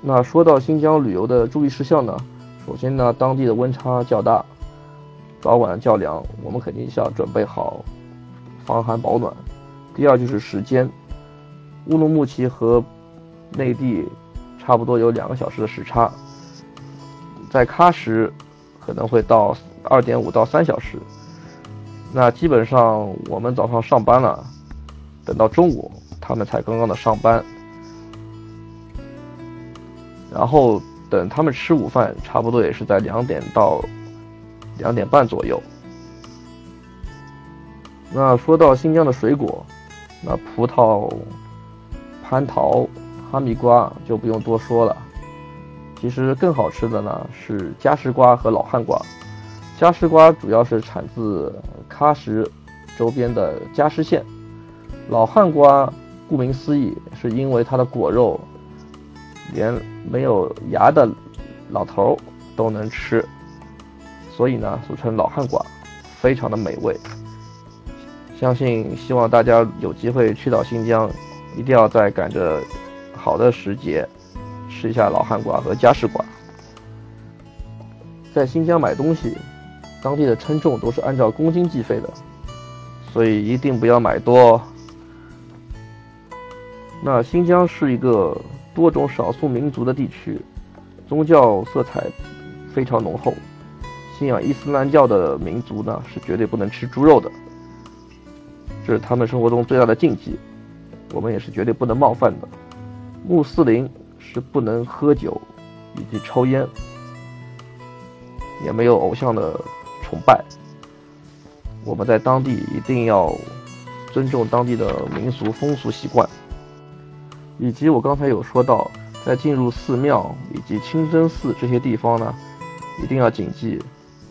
[0.00, 2.16] 那说到新疆旅游的注意事项呢，
[2.66, 4.44] 首先呢，当地的温差较大，
[5.40, 7.84] 早晚较凉，我们肯定是要准备好
[8.64, 9.32] 防寒保暖。
[9.94, 10.88] 第二就是时间，
[11.86, 12.82] 乌鲁木齐和
[13.56, 14.06] 内地
[14.58, 16.10] 差不多有两个小时的时差，
[17.50, 18.32] 在喀什
[18.78, 20.96] 可能会到二点五到三小时。
[22.12, 24.46] 那基本上我们早上上班了，
[25.24, 25.90] 等到中午
[26.20, 27.44] 他们才刚刚的上班。
[30.38, 30.80] 然后
[31.10, 33.84] 等他们吃午饭，差不多也是在两点到
[34.78, 35.60] 两点半左右。
[38.12, 39.66] 那说到新疆的水果，
[40.22, 41.12] 那葡萄、
[42.30, 42.88] 蟠桃、
[43.32, 44.96] 哈密瓜就不用多说了。
[46.00, 48.96] 其实更好吃的呢是加湿瓜和老汉瓜。
[49.76, 51.52] 加湿瓜主要是产自
[51.90, 52.48] 喀什
[52.96, 54.24] 周边的加湿县。
[55.08, 55.92] 老汉瓜
[56.28, 58.40] 顾名思义，是因为它的果肉。
[59.54, 59.74] 连
[60.10, 61.08] 没有牙的
[61.70, 62.16] 老头
[62.54, 63.24] 都能吃，
[64.36, 65.64] 所以呢，俗称老汉瓜，
[66.20, 66.94] 非常的美味。
[68.38, 71.10] 相信希望大家有机会去到新疆，
[71.56, 72.62] 一定要在赶着
[73.16, 74.06] 好的时节
[74.70, 76.24] 吃一下老汉瓜和加湿瓜。
[78.34, 79.36] 在新疆买东西，
[80.02, 82.08] 当地的称重都是按照公斤计费的，
[83.12, 84.60] 所以一定不要买多。
[87.02, 88.36] 那新疆是一个。
[88.78, 90.40] 多种少数民族的地区，
[91.08, 92.06] 宗教色彩
[92.72, 93.34] 非常浓厚。
[94.16, 97.28] 信仰伊斯兰教的民族呢，是绝对不能吃猪肉的，
[98.86, 100.38] 这是他们生活中最大的禁忌。
[101.12, 102.46] 我们也是绝对不能冒犯的。
[103.26, 105.40] 穆斯林是不能喝酒
[105.96, 106.64] 以及抽烟，
[108.64, 109.60] 也没有偶像的
[110.04, 110.40] 崇拜。
[111.84, 113.34] 我们在当地一定要
[114.12, 116.28] 尊重当地的民俗风俗习惯。
[117.58, 118.90] 以及我刚才有说到，
[119.26, 122.34] 在进入寺庙以及清真寺这些地方呢，
[123.02, 123.82] 一定要谨记，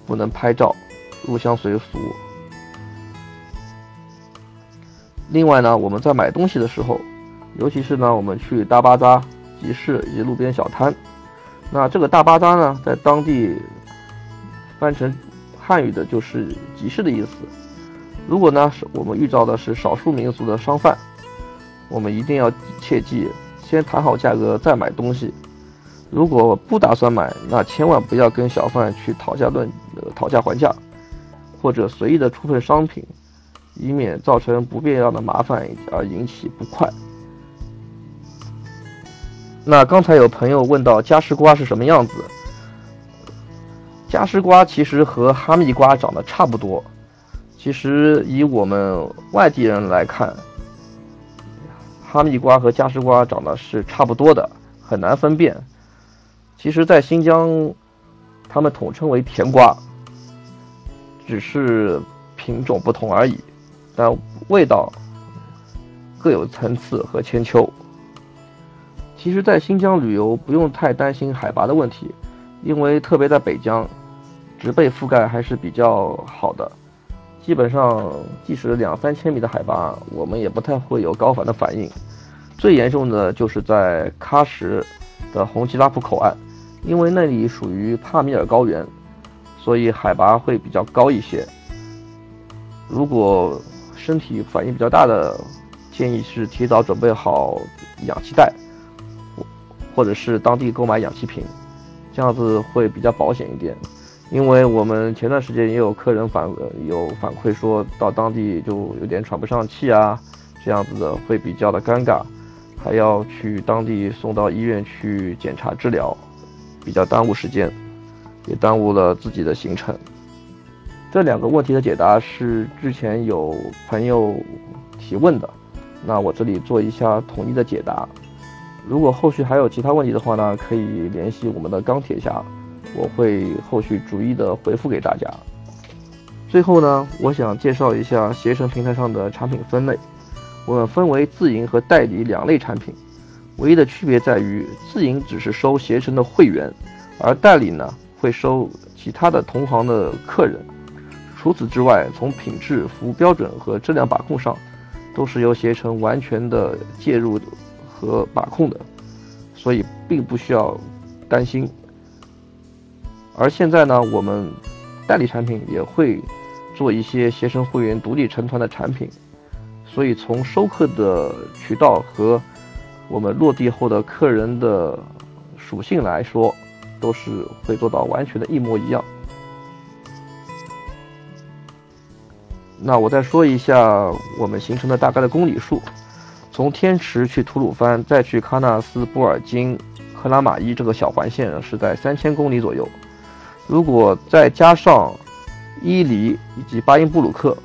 [0.06, 0.74] 不能拍照，
[1.28, 2.00] 入乡随俗。
[5.30, 7.02] 另外呢，我们在买东西的时候，
[7.58, 9.22] 尤其是呢，我们去大巴扎、
[9.62, 10.96] 集市以及路边小摊，
[11.70, 13.58] 那这个大巴扎呢，在当地
[14.80, 15.14] 翻成
[15.60, 17.30] 汉语的就是集市的意思。
[18.26, 20.98] 如果呢，是我们遇到的是少数民族的商贩。
[21.90, 23.28] 我们一定要切记，
[23.64, 25.34] 先谈好价格再买东西。
[26.10, 30.74] 如果不打算买，那千万不要跟小贩去讨价论呃讨价还价，
[31.62, 33.06] 或者随意的出份商品，
[33.76, 36.90] 以免造成不必要的麻烦而引起不快。
[39.66, 42.14] 那刚才有朋友问到加湿瓜是什么样子？
[44.08, 46.82] 加湿瓜其实和哈密瓜长得差不多，
[47.58, 50.34] 其实以我们外地人来看。
[52.10, 54.50] 哈密瓜和加湿瓜长得是差不多的，
[54.82, 55.56] 很难分辨。
[56.58, 57.74] 其实，在新疆，
[58.48, 59.76] 它们统称为甜瓜，
[61.28, 62.02] 只是
[62.38, 63.38] 品种不同而已，
[63.96, 64.16] 但
[64.48, 64.92] 味道
[66.18, 67.70] 各有层次和千秋。
[69.18, 72.10] 其实，在新疆旅游不用太担心海拔的问题，
[72.64, 73.88] 因为特别在北疆，
[74.58, 76.72] 植被覆盖还是比较好的。
[77.48, 78.12] 基本上，
[78.46, 81.90] 即使两三千米的海拔，我们也不太会有高反的反应。
[82.58, 84.84] 最严重的就是在喀什
[85.34, 86.36] 的红旗拉普口岸，
[86.84, 88.86] 因为那里属于帕米尔高原，
[89.64, 91.48] 所以海拔会比较高一些。
[92.90, 93.58] 如果
[93.96, 95.40] 身体反应比较大的，
[95.90, 97.62] 建议是提早准备好
[98.08, 98.54] 氧气袋，
[99.96, 101.46] 或者是当地购买氧气瓶，
[102.12, 103.74] 这样子会比较保险一点。
[104.30, 106.50] 因为我们前段时间也有客人反
[106.86, 110.20] 有反馈说到当地就有点喘不上气啊，
[110.66, 112.22] 这样子的会比较的尴尬，
[112.84, 116.16] 还要去当地送到医院去检查治疗，
[116.84, 117.72] 比较耽误时间，
[118.48, 119.98] 也耽误了自己的行程。
[121.10, 123.56] 这两个问题的解答是之前有
[123.88, 124.36] 朋友
[125.00, 125.50] 提问的，
[126.06, 128.06] 那我这里做一下统一的解答。
[128.86, 132.44] 如果后续还有其他问题的话呢，可以联系我们的钢铁侠。
[132.96, 135.28] 我会后续逐一的回复给大家。
[136.50, 139.98] 最后呢，我想介绍一下携程平台上的产品分类。
[140.66, 142.94] 我们分为自营和代理两类产品，
[143.58, 146.74] 唯一的区别在于自营只是收携程的会员，
[147.20, 150.60] 而代理呢会收其他的同行的客人。
[151.38, 154.58] 除此之外，从品质、服务标准和质量把控上，
[155.16, 157.40] 都是由携程完全的介入
[157.88, 158.80] 和把控的，
[159.54, 160.78] 所以并不需要
[161.30, 161.70] 担心。
[163.40, 164.52] 而现在呢，我们
[165.06, 166.20] 代理产品也会
[166.76, 169.08] 做一些携程会员独立成团的产品，
[169.86, 172.42] 所以从收客的渠道和
[173.08, 174.98] 我们落地后的客人的
[175.56, 176.54] 属性来说，
[177.00, 179.06] 都是会做到完全的一模一样。
[182.80, 185.80] 那我再说一下我们行程的大概的公里数，
[186.52, 189.78] 从天池去吐鲁番，再去喀纳斯、布尔津、
[190.20, 192.88] 克拉玛依这个小环线是在三千公里左右。
[193.68, 195.14] 如果再加上
[195.82, 197.56] 伊犁以及巴音布鲁克，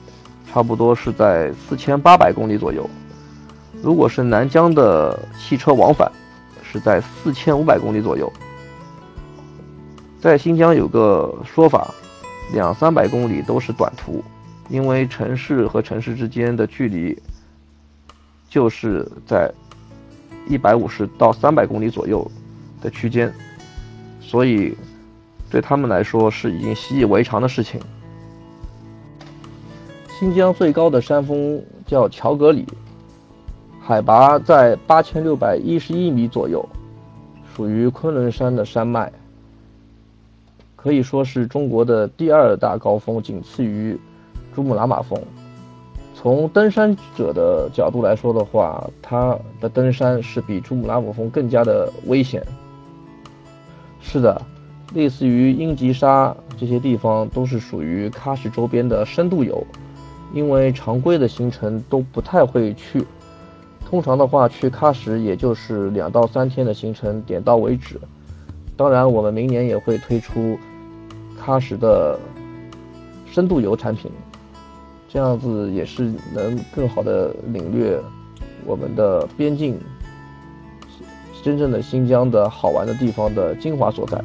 [0.50, 2.88] 差不多是在四千八百公里左右。
[3.82, 6.10] 如果是南疆的汽车往返，
[6.62, 8.30] 是在四千五百公里左右。
[10.20, 11.94] 在新疆有个说法，
[12.52, 14.22] 两三百公里都是短途。
[14.68, 17.20] 因为城市和城市之间的距离
[18.48, 19.52] 就是在
[20.48, 22.30] 一百五十到三百公里左右
[22.80, 23.30] 的区间，
[24.20, 24.74] 所以
[25.52, 27.78] 对他们来说是已经习以为常的事情。
[30.18, 32.66] 新疆最高的山峰叫乔格里，
[33.80, 36.66] 海拔在八千六百一十一米左右，
[37.54, 39.12] 属于昆仑山的山脉，
[40.74, 43.96] 可以说是中国的第二大高峰，仅次于。
[44.54, 45.18] 珠穆朗玛峰，
[46.14, 52.46] 从登山者的角度来说的话，它的登山是比珠穆朗玛峰更加的危险。
[54.02, 54.42] 是的，
[54.94, 59.66] 类似于英吉沙这些地方都是属于喀什周边的深度游，
[60.32, 63.04] 因为常规的行程都不太会去，
[63.88, 67.98] 通常的话去喀什也就是两到三天的行程，点到为止。
[68.76, 70.58] 当然，我们明年也会推出
[71.42, 72.18] 喀什的
[73.30, 74.10] 深度游产品。
[75.08, 78.00] 这样子也是能更好的领略
[78.64, 79.78] 我们的边境，
[81.42, 84.24] 真正的新疆的好玩的地方的精华所在。